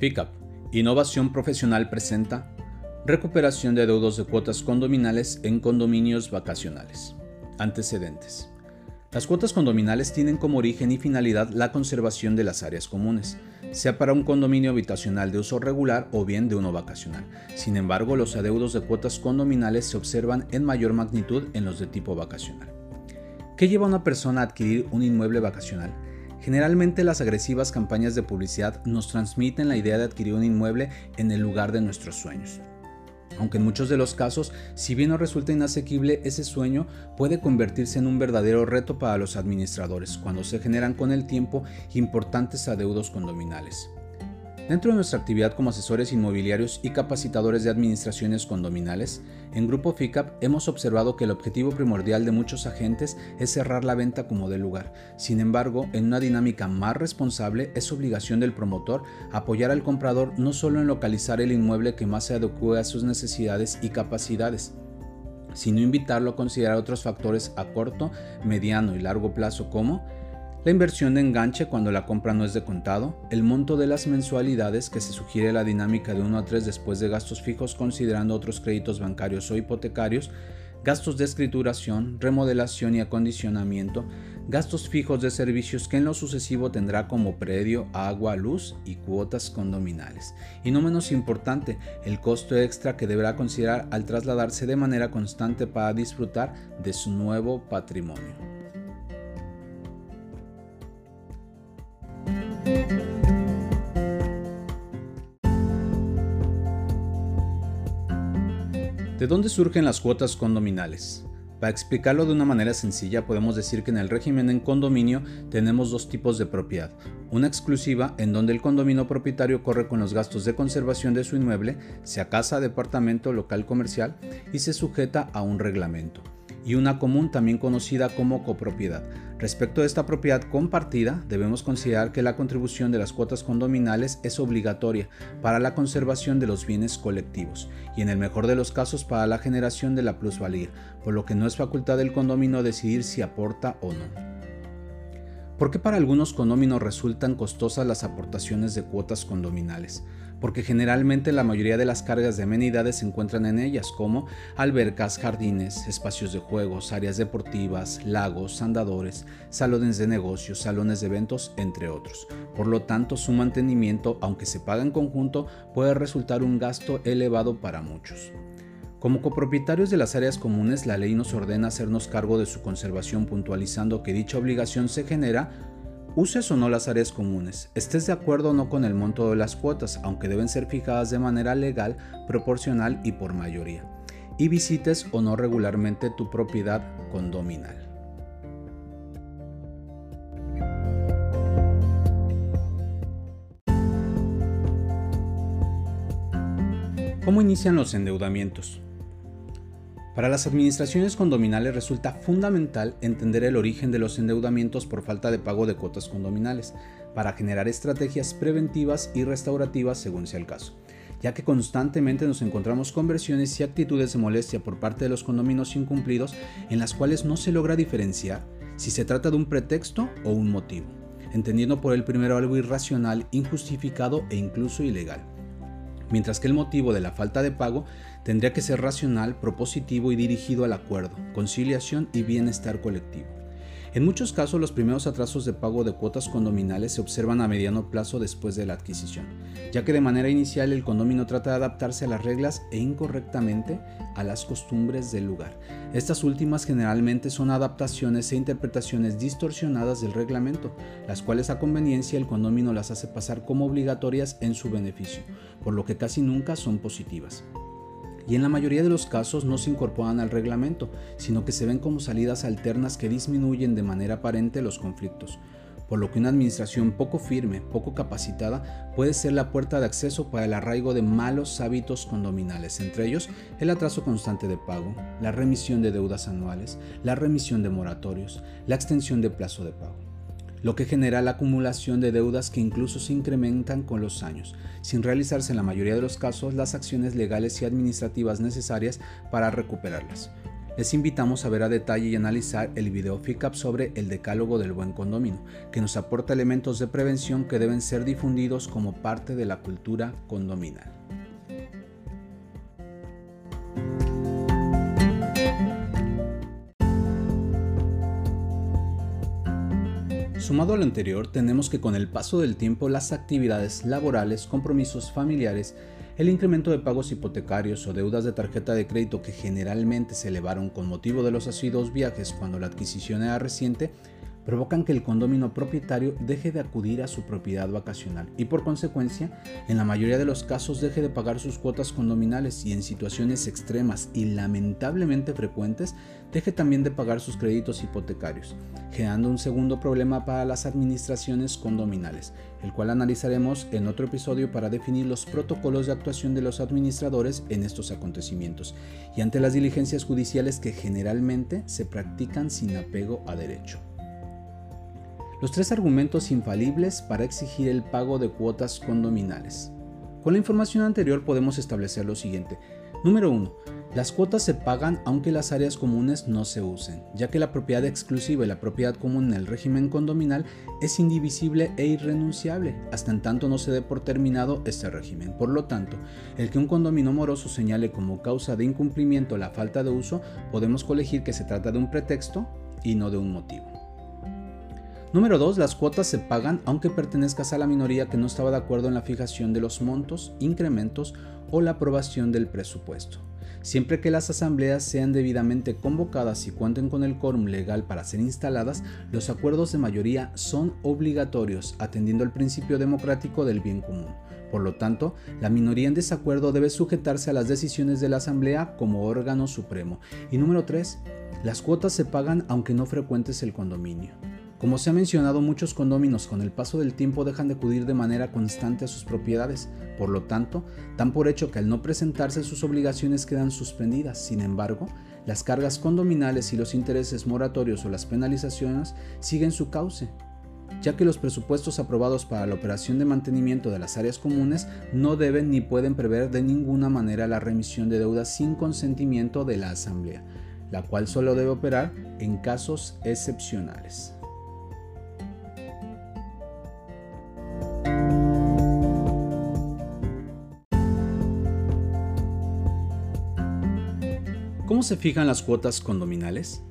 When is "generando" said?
338.92-339.28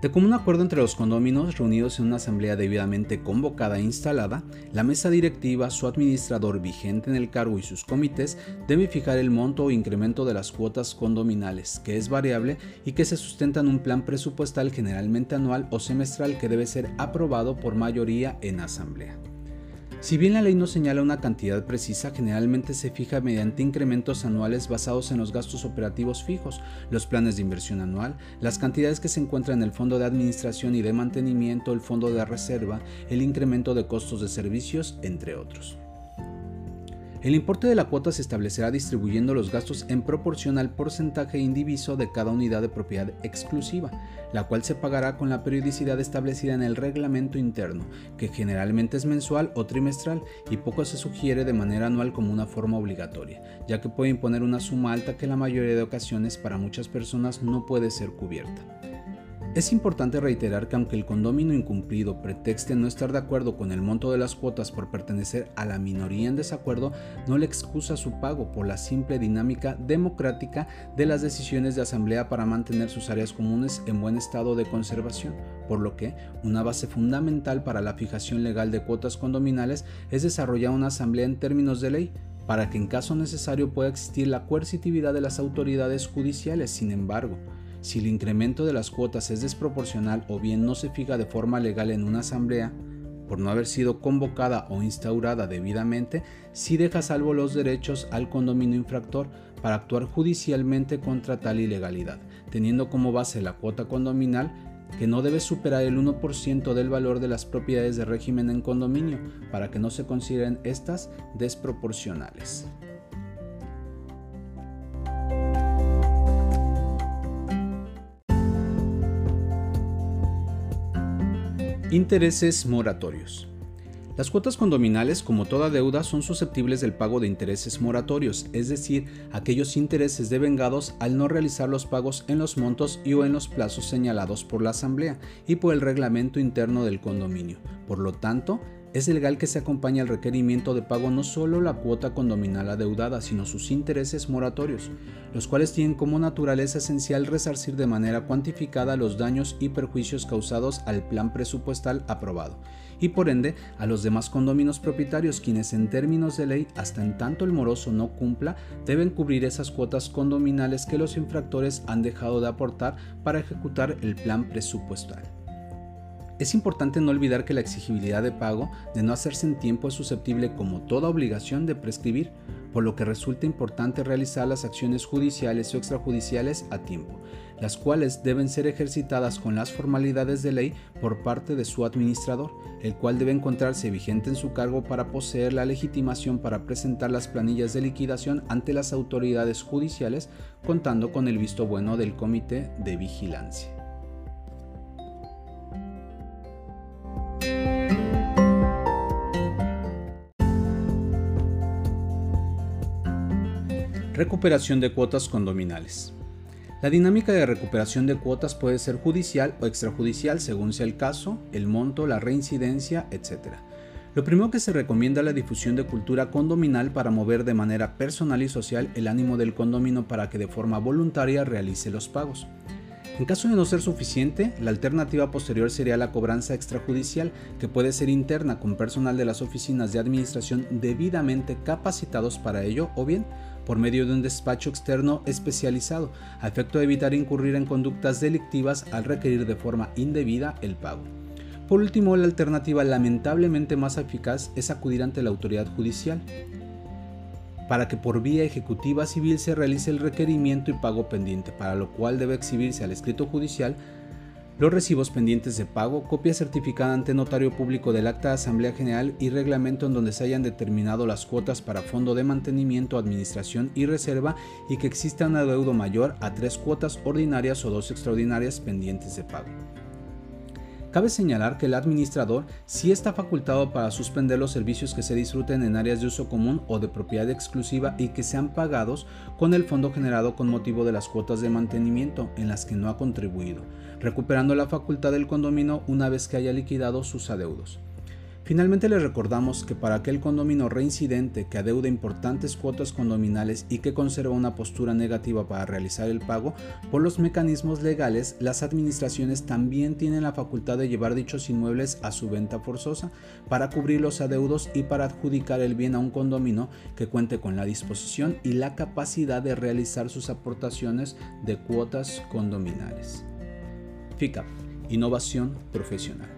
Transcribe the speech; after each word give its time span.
De 0.00 0.10
común 0.10 0.32
acuerdo 0.32 0.62
entre 0.62 0.80
los 0.80 0.94
condóminos 0.94 1.58
reunidos 1.58 1.98
en 1.98 2.06
una 2.06 2.16
asamblea 2.16 2.56
debidamente 2.56 3.22
convocada 3.22 3.76
e 3.76 3.82
instalada, 3.82 4.42
la 4.72 4.84
mesa 4.84 5.10
directiva, 5.10 5.68
su 5.68 5.86
administrador 5.86 6.62
vigente 6.62 7.10
en 7.10 7.16
el 7.16 7.28
cargo 7.28 7.58
y 7.58 7.62
sus 7.62 7.84
comités 7.84 8.38
deben 8.66 8.88
fijar 8.88 9.18
el 9.18 9.30
monto 9.30 9.64
o 9.64 9.70
incremento 9.70 10.24
de 10.24 10.32
las 10.32 10.50
cuotas 10.50 10.94
condominales, 10.94 11.78
que 11.84 11.98
es 11.98 12.08
variable 12.08 12.56
y 12.86 12.92
que 12.92 13.04
se 13.04 13.18
sustenta 13.18 13.60
en 13.60 13.68
un 13.68 13.80
plan 13.80 14.06
presupuestal 14.06 14.72
generalmente 14.72 15.34
anual 15.34 15.68
o 15.70 15.78
semestral 15.78 16.38
que 16.38 16.48
debe 16.48 16.64
ser 16.64 16.88
aprobado 16.96 17.60
por 17.60 17.74
mayoría 17.74 18.38
en 18.40 18.60
asamblea. 18.60 19.18
Si 20.00 20.16
bien 20.16 20.34
la 20.34 20.42
ley 20.42 20.54
no 20.54 20.68
señala 20.68 21.02
una 21.02 21.20
cantidad 21.20 21.66
precisa, 21.66 22.12
generalmente 22.12 22.72
se 22.72 22.92
fija 22.92 23.20
mediante 23.20 23.64
incrementos 23.64 24.24
anuales 24.24 24.68
basados 24.68 25.10
en 25.10 25.18
los 25.18 25.32
gastos 25.32 25.64
operativos 25.64 26.22
fijos, 26.22 26.60
los 26.90 27.06
planes 27.06 27.34
de 27.34 27.42
inversión 27.42 27.80
anual, 27.80 28.16
las 28.40 28.58
cantidades 28.58 29.00
que 29.00 29.08
se 29.08 29.18
encuentran 29.18 29.58
en 29.58 29.64
el 29.64 29.72
fondo 29.72 29.98
de 29.98 30.04
administración 30.04 30.76
y 30.76 30.82
de 30.82 30.92
mantenimiento, 30.92 31.72
el 31.72 31.80
fondo 31.80 32.12
de 32.12 32.24
reserva, 32.24 32.80
el 33.10 33.22
incremento 33.22 33.74
de 33.74 33.88
costos 33.88 34.20
de 34.20 34.28
servicios, 34.28 35.00
entre 35.02 35.34
otros. 35.34 35.78
El 37.28 37.34
importe 37.34 37.66
de 37.66 37.74
la 37.74 37.90
cuota 37.90 38.10
se 38.10 38.22
establecerá 38.22 38.70
distribuyendo 38.70 39.34
los 39.34 39.52
gastos 39.52 39.84
en 39.90 40.00
proporción 40.00 40.56
al 40.56 40.70
porcentaje 40.70 41.36
indiviso 41.36 41.94
de 41.94 42.10
cada 42.10 42.30
unidad 42.30 42.62
de 42.62 42.70
propiedad 42.70 43.12
exclusiva, 43.22 43.90
la 44.32 44.44
cual 44.44 44.64
se 44.64 44.74
pagará 44.74 45.18
con 45.18 45.28
la 45.28 45.44
periodicidad 45.44 46.00
establecida 46.00 46.54
en 46.54 46.62
el 46.62 46.74
reglamento 46.74 47.36
interno, 47.36 47.84
que 48.16 48.28
generalmente 48.28 48.96
es 48.96 49.04
mensual 49.04 49.52
o 49.56 49.66
trimestral 49.66 50.22
y 50.50 50.56
poco 50.56 50.86
se 50.86 50.96
sugiere 50.96 51.44
de 51.44 51.52
manera 51.52 51.88
anual 51.88 52.14
como 52.14 52.32
una 52.32 52.46
forma 52.46 52.78
obligatoria, 52.78 53.42
ya 53.68 53.82
que 53.82 53.90
puede 53.90 54.08
imponer 54.08 54.42
una 54.42 54.58
suma 54.58 54.94
alta 54.94 55.18
que 55.18 55.26
en 55.26 55.30
la 55.32 55.36
mayoría 55.36 55.76
de 55.76 55.82
ocasiones 55.82 56.38
para 56.38 56.56
muchas 56.56 56.88
personas 56.88 57.42
no 57.42 57.66
puede 57.66 57.90
ser 57.90 58.08
cubierta. 58.12 58.87
Es 59.58 59.72
importante 59.72 60.20
reiterar 60.20 60.68
que 60.68 60.76
aunque 60.76 60.94
el 60.94 61.04
condomino 61.04 61.52
incumplido 61.52 62.22
pretexte 62.22 62.76
no 62.76 62.86
estar 62.86 63.10
de 63.10 63.18
acuerdo 63.18 63.56
con 63.56 63.72
el 63.72 63.82
monto 63.82 64.12
de 64.12 64.16
las 64.16 64.36
cuotas 64.36 64.70
por 64.70 64.88
pertenecer 64.88 65.50
a 65.56 65.64
la 65.64 65.80
minoría 65.80 66.28
en 66.28 66.36
desacuerdo, 66.36 66.92
no 67.26 67.38
le 67.38 67.46
excusa 67.46 67.96
su 67.96 68.20
pago 68.20 68.52
por 68.52 68.68
la 68.68 68.76
simple 68.76 69.18
dinámica 69.18 69.74
democrática 69.74 70.68
de 70.96 71.06
las 71.06 71.22
decisiones 71.22 71.74
de 71.74 71.82
asamblea 71.82 72.28
para 72.28 72.46
mantener 72.46 72.88
sus 72.88 73.10
áreas 73.10 73.32
comunes 73.32 73.82
en 73.88 74.00
buen 74.00 74.16
estado 74.16 74.54
de 74.54 74.64
conservación, 74.64 75.34
por 75.66 75.80
lo 75.80 75.96
que 75.96 76.14
una 76.44 76.62
base 76.62 76.86
fundamental 76.86 77.64
para 77.64 77.80
la 77.80 77.94
fijación 77.94 78.44
legal 78.44 78.70
de 78.70 78.84
cuotas 78.84 79.16
condominales 79.16 79.84
es 80.12 80.22
desarrollar 80.22 80.70
una 80.70 80.86
asamblea 80.86 81.24
en 81.24 81.40
términos 81.40 81.80
de 81.80 81.90
ley, 81.90 82.12
para 82.46 82.70
que 82.70 82.78
en 82.78 82.86
caso 82.86 83.16
necesario 83.16 83.72
pueda 83.72 83.88
existir 83.88 84.28
la 84.28 84.46
coercitividad 84.46 85.12
de 85.12 85.20
las 85.20 85.40
autoridades 85.40 86.06
judiciales. 86.06 86.70
Sin 86.70 86.92
embargo, 86.92 87.36
si 87.80 88.00
el 88.00 88.06
incremento 88.06 88.64
de 88.64 88.72
las 88.72 88.90
cuotas 88.90 89.30
es 89.30 89.40
desproporcional 89.40 90.24
o 90.28 90.40
bien 90.40 90.64
no 90.64 90.74
se 90.74 90.90
fija 90.90 91.16
de 91.16 91.26
forma 91.26 91.60
legal 91.60 91.90
en 91.90 92.04
una 92.04 92.20
asamblea, 92.20 92.72
por 93.28 93.38
no 93.38 93.50
haber 93.50 93.66
sido 93.66 94.00
convocada 94.00 94.66
o 94.70 94.82
instaurada 94.82 95.46
debidamente, 95.46 96.22
sí 96.52 96.76
deja 96.76 97.02
salvo 97.02 97.34
los 97.34 97.54
derechos 97.54 98.08
al 98.10 98.28
condominio 98.28 98.76
infractor 98.76 99.28
para 99.62 99.76
actuar 99.76 100.04
judicialmente 100.04 100.98
contra 100.98 101.38
tal 101.38 101.60
ilegalidad, 101.60 102.18
teniendo 102.50 102.88
como 102.88 103.12
base 103.12 103.42
la 103.42 103.54
cuota 103.54 103.84
condominal 103.86 104.52
que 104.98 105.06
no 105.06 105.20
debe 105.20 105.40
superar 105.40 105.82
el 105.82 105.98
1% 105.98 106.72
del 106.72 106.88
valor 106.88 107.20
de 107.20 107.28
las 107.28 107.44
propiedades 107.44 107.96
de 107.96 108.06
régimen 108.06 108.48
en 108.48 108.62
condominio 108.62 109.18
para 109.52 109.70
que 109.70 109.78
no 109.78 109.90
se 109.90 110.06
consideren 110.06 110.58
estas 110.64 111.10
desproporcionales. 111.34 112.66
Intereses 121.90 122.66
moratorios. 122.66 123.48
Las 124.18 124.30
cuotas 124.30 124.58
condominales, 124.58 125.22
como 125.22 125.46
toda 125.46 125.70
deuda, 125.70 126.02
son 126.02 126.20
susceptibles 126.20 126.82
del 126.82 126.92
pago 126.92 127.18
de 127.18 127.28
intereses 127.28 127.80
moratorios, 127.80 128.44
es 128.52 128.68
decir, 128.68 129.06
aquellos 129.32 129.74
intereses 129.78 130.28
devengados 130.28 130.94
al 131.00 131.16
no 131.16 131.28
realizar 131.28 131.70
los 131.70 131.86
pagos 131.86 132.26
en 132.28 132.38
los 132.38 132.58
montos 132.58 133.00
y 133.06 133.14
o 133.14 133.24
en 133.24 133.32
los 133.32 133.48
plazos 133.48 133.86
señalados 133.86 134.44
por 134.44 134.60
la 134.60 134.70
Asamblea 134.70 135.18
y 135.46 135.56
por 135.56 135.72
el 135.72 135.80
reglamento 135.80 136.38
interno 136.38 136.84
del 136.84 137.00
condominio. 137.00 137.56
Por 137.86 138.00
lo 138.00 138.12
tanto, 138.12 138.60
es 138.94 139.06
legal 139.08 139.36
que 139.36 139.46
se 139.46 139.58
acompañe 139.58 140.00
al 140.00 140.08
requerimiento 140.08 140.74
de 140.74 140.82
pago 140.82 141.10
no 141.10 141.22
solo 141.22 141.60
la 141.60 141.74
cuota 141.74 142.14
condominal 142.14 142.70
adeudada, 142.70 143.20
sino 143.20 143.44
sus 143.44 143.70
intereses 143.70 144.30
moratorios, 144.30 144.90
los 145.34 145.46
cuales 145.46 145.72
tienen 145.72 145.94
como 145.94 146.18
naturaleza 146.18 146.78
esencial 146.78 147.26
resarcir 147.26 147.76
de 147.76 147.86
manera 147.86 148.22
cuantificada 148.22 148.96
los 148.96 149.18
daños 149.18 149.56
y 149.60 149.68
perjuicios 149.68 150.24
causados 150.24 150.80
al 150.86 151.06
plan 151.06 151.32
presupuestal 151.32 152.02
aprobado, 152.08 152.58
y 152.98 153.10
por 153.10 153.28
ende 153.28 153.54
a 153.78 153.86
los 153.86 154.02
demás 154.02 154.30
condominios 154.30 154.80
propietarios 154.80 155.40
quienes 155.40 155.74
en 155.74 155.90
términos 155.90 156.38
de 156.38 156.46
ley, 156.46 156.66
hasta 156.76 157.04
en 157.04 157.18
tanto 157.18 157.44
el 157.44 157.52
moroso 157.52 157.92
no 157.92 158.08
cumpla, 158.08 158.56
deben 158.86 159.10
cubrir 159.10 159.44
esas 159.44 159.70
cuotas 159.70 160.08
condominales 160.08 160.86
que 160.86 160.98
los 160.98 161.16
infractores 161.16 161.82
han 161.86 162.02
dejado 162.02 162.40
de 162.40 162.48
aportar 162.48 162.96
para 163.22 163.40
ejecutar 163.40 163.98
el 164.00 164.16
plan 164.16 164.48
presupuestal. 164.48 165.37
Es 166.38 166.54
importante 166.54 167.00
no 167.00 167.10
olvidar 167.10 167.44
que 167.44 167.52
la 167.52 167.60
exigibilidad 167.60 168.22
de 168.22 168.30
pago 168.30 168.70
de 168.94 169.02
no 169.02 169.12
hacerse 169.12 169.44
en 169.44 169.58
tiempo 169.58 169.88
es 169.88 169.94
susceptible 169.94 170.54
como 170.54 170.82
toda 170.82 171.08
obligación 171.08 171.66
de 171.66 171.74
prescribir, 171.74 172.30
por 172.72 172.84
lo 172.84 172.94
que 172.94 173.04
resulta 173.04 173.46
importante 173.46 174.04
realizar 174.04 174.46
las 174.46 174.64
acciones 174.64 175.04
judiciales 175.04 175.74
o 175.74 175.78
extrajudiciales 175.78 176.66
a 176.70 176.78
tiempo, 176.78 177.20
las 177.60 177.76
cuales 177.76 178.22
deben 178.22 178.48
ser 178.48 178.68
ejercitadas 178.68 179.40
con 179.40 179.56
las 179.56 179.72
formalidades 179.72 180.42
de 180.42 180.52
ley 180.52 180.74
por 181.00 181.24
parte 181.24 181.56
de 181.56 181.64
su 181.64 181.84
administrador, 181.84 182.52
el 182.82 182.94
cual 182.94 183.18
debe 183.18 183.32
encontrarse 183.32 183.90
vigente 183.90 184.30
en 184.30 184.36
su 184.36 184.52
cargo 184.52 184.84
para 184.84 185.10
poseer 185.10 185.54
la 185.54 185.64
legitimación 185.64 186.38
para 186.38 186.66
presentar 186.66 187.10
las 187.10 187.26
planillas 187.26 187.72
de 187.72 187.80
liquidación 187.80 188.44
ante 188.48 188.72
las 188.72 188.92
autoridades 188.92 189.62
judiciales, 189.62 190.28
contando 190.64 191.10
con 191.10 191.26
el 191.26 191.38
visto 191.38 191.66
bueno 191.66 191.96
del 191.96 192.14
Comité 192.14 192.70
de 192.78 192.96
Vigilancia. 192.96 193.77
Recuperación 204.18 204.80
de 204.80 204.92
cuotas 204.92 205.28
condominales. 205.28 206.12
La 206.82 206.90
dinámica 206.90 207.30
de 207.30 207.46
recuperación 207.46 208.04
de 208.04 208.16
cuotas 208.16 208.56
puede 208.56 208.80
ser 208.80 208.96
judicial 208.96 209.54
o 209.60 209.66
extrajudicial 209.66 210.40
según 210.40 210.72
sea 210.72 210.86
el 210.86 210.96
caso, 210.96 211.38
el 211.52 211.68
monto, 211.68 212.04
la 212.08 212.18
reincidencia, 212.18 213.06
etc. 213.12 213.54
Lo 214.16 214.24
primero 214.24 214.50
que 214.50 214.58
se 214.58 214.72
recomienda 214.72 215.20
es 215.20 215.24
la 215.24 215.32
difusión 215.32 215.76
de 215.76 215.84
cultura 215.84 216.32
condominal 216.32 216.90
para 216.90 217.12
mover 217.12 217.44
de 217.44 217.54
manera 217.54 217.96
personal 217.96 218.42
y 218.42 218.48
social 218.48 218.90
el 218.96 219.06
ánimo 219.06 219.36
del 219.36 219.54
condomino 219.54 220.08
para 220.08 220.28
que 220.28 220.38
de 220.38 220.48
forma 220.48 220.80
voluntaria 220.80 221.44
realice 221.44 221.88
los 221.88 222.08
pagos. 222.08 222.48
En 223.18 223.24
caso 223.24 223.48
de 223.48 223.56
no 223.56 223.64
ser 223.64 223.82
suficiente, 223.82 224.54
la 224.60 224.70
alternativa 224.70 225.32
posterior 225.32 225.72
sería 225.72 225.96
la 225.96 226.12
cobranza 226.12 226.54
extrajudicial, 226.54 227.32
que 227.58 227.66
puede 227.66 227.92
ser 227.92 228.08
interna 228.08 228.60
con 228.60 228.76
personal 228.76 229.16
de 229.16 229.24
las 229.24 229.42
oficinas 229.42 229.92
de 229.92 229.98
administración 229.98 230.66
debidamente 230.70 231.58
capacitados 231.64 232.38
para 232.38 232.62
ello 232.62 232.90
o 232.94 233.04
bien 233.04 233.26
por 233.68 233.78
medio 233.78 234.06
de 234.06 234.14
un 234.14 234.22
despacho 234.22 234.70
externo 234.70 235.22
especializado, 235.26 236.10
a 236.40 236.48
efecto 236.48 236.78
de 236.78 236.84
evitar 236.84 237.12
incurrir 237.12 237.54
en 237.54 237.66
conductas 237.66 238.18
delictivas 238.18 238.86
al 238.92 239.04
requerir 239.04 239.46
de 239.46 239.56
forma 239.56 239.90
indebida 239.94 240.54
el 240.62 240.74
pago. 240.74 241.02
Por 241.68 241.82
último, 241.82 242.16
la 242.16 242.24
alternativa 242.24 242.82
lamentablemente 242.82 243.76
más 243.76 243.98
eficaz 243.98 244.50
es 244.56 244.70
acudir 244.70 245.02
ante 245.02 245.22
la 245.22 245.28
autoridad 245.28 245.66
judicial 245.76 246.18
para 247.68 247.86
que 247.86 247.98
por 247.98 248.22
vía 248.22 248.42
ejecutiva 248.42 249.04
civil 249.04 249.38
se 249.38 249.54
realice 249.54 249.90
el 249.90 249.98
requerimiento 249.98 250.70
y 250.70 250.74
pago 250.74 251.10
pendiente, 251.10 251.52
para 251.52 251.74
lo 251.74 251.90
cual 251.90 252.18
debe 252.18 252.34
exhibirse 252.34 252.82
al 252.82 252.92
escrito 252.92 253.26
judicial 253.26 253.76
los 254.58 254.72
recibos 254.72 255.10
pendientes 255.10 255.56
de 255.56 255.66
pago, 255.66 256.02
copia 256.02 256.34
certificada 256.34 256.92
ante 256.92 257.14
notario 257.14 257.56
público 257.56 257.92
del 257.92 258.08
acta 258.08 258.28
de 258.28 258.34
Asamblea 258.34 258.72
General 258.72 259.14
y 259.20 259.30
reglamento 259.30 259.86
en 259.86 259.94
donde 259.94 260.10
se 260.10 260.24
hayan 260.24 260.42
determinado 260.42 261.06
las 261.06 261.26
cuotas 261.26 261.62
para 261.62 261.82
fondo 261.82 262.16
de 262.16 262.24
mantenimiento, 262.24 262.98
administración 262.98 263.70
y 263.76 263.86
reserva 263.86 264.34
y 264.68 264.76
que 264.76 264.88
exista 264.88 265.28
un 265.28 265.36
adeudo 265.36 265.74
mayor 265.74 266.16
a 266.20 266.34
tres 266.34 266.58
cuotas 266.58 266.98
ordinarias 267.04 267.64
o 267.64 267.70
dos 267.70 267.92
extraordinarias 267.92 268.58
pendientes 268.58 269.14
de 269.14 269.22
pago. 269.22 269.48
Cabe 270.90 271.10
señalar 271.10 271.58
que 271.58 271.66
el 271.66 271.74
administrador 271.74 272.46
sí 272.64 272.90
está 272.90 273.12
facultado 273.12 273.72
para 273.72 273.90
suspender 273.90 274.38
los 274.38 274.52
servicios 274.52 274.94
que 274.94 275.02
se 275.02 275.14
disfruten 275.14 275.62
en 275.62 275.76
áreas 275.76 276.00
de 276.00 276.06
uso 276.06 276.30
común 276.30 276.62
o 276.66 276.78
de 276.78 276.88
propiedad 276.88 277.28
exclusiva 277.28 277.94
y 277.98 278.08
que 278.08 278.22
sean 278.22 278.54
pagados 278.54 279.06
con 279.36 279.52
el 279.52 279.64
fondo 279.64 279.92
generado 279.92 280.34
con 280.34 280.48
motivo 280.48 280.86
de 280.86 280.92
las 280.92 281.06
cuotas 281.06 281.42
de 281.42 281.50
mantenimiento 281.50 282.30
en 282.36 282.48
las 282.48 282.64
que 282.64 282.74
no 282.74 282.88
ha 282.88 282.96
contribuido, 282.96 283.64
recuperando 284.00 284.54
la 284.54 284.68
facultad 284.68 285.12
del 285.12 285.26
condominio 285.26 285.82
una 285.86 286.08
vez 286.08 286.28
que 286.28 286.36
haya 286.36 286.52
liquidado 286.52 287.04
sus 287.04 287.30
adeudos. 287.30 287.80
Finalmente 288.48 288.88
les 288.88 289.02
recordamos 289.02 289.62
que 289.62 289.74
para 289.74 289.96
aquel 289.96 290.20
condomino 290.20 290.70
reincidente 290.70 291.46
que 291.50 291.58
adeuda 291.58 291.86
importantes 291.86 292.56
cuotas 292.56 292.94
condominales 292.94 293.66
y 293.68 293.80
que 293.80 293.92
conserva 293.92 294.32
una 294.32 294.54
postura 294.54 294.94
negativa 294.94 295.46
para 295.46 295.66
realizar 295.66 296.08
el 296.08 296.20
pago, 296.20 296.54
por 296.90 297.02
los 297.02 297.18
mecanismos 297.18 297.82
legales 297.82 298.36
las 298.40 298.62
administraciones 298.62 299.44
también 299.44 299.96
tienen 299.98 300.22
la 300.22 300.32
facultad 300.32 300.78
de 300.78 300.88
llevar 300.88 301.14
dichos 301.14 301.50
inmuebles 301.50 301.98
a 302.00 302.10
su 302.10 302.30
venta 302.30 302.58
forzosa 302.58 303.10
para 303.50 303.68
cubrir 303.68 304.00
los 304.00 304.22
adeudos 304.22 304.70
y 304.72 304.84
para 304.84 305.04
adjudicar 305.04 305.60
el 305.60 305.74
bien 305.74 305.94
a 305.94 305.98
un 305.98 306.08
condomino 306.08 306.70
que 306.96 307.06
cuente 307.06 307.40
con 307.40 307.54
la 307.54 307.66
disposición 307.66 308.38
y 308.44 308.52
la 308.54 308.74
capacidad 308.74 309.42
de 309.42 309.56
realizar 309.56 310.08
sus 310.08 310.30
aportaciones 310.30 311.18
de 311.44 311.58
cuotas 311.58 312.22
condominales. 312.30 313.26
FICAP, 314.18 314.44
Innovación 314.90 315.56
Profesional. 315.72 316.28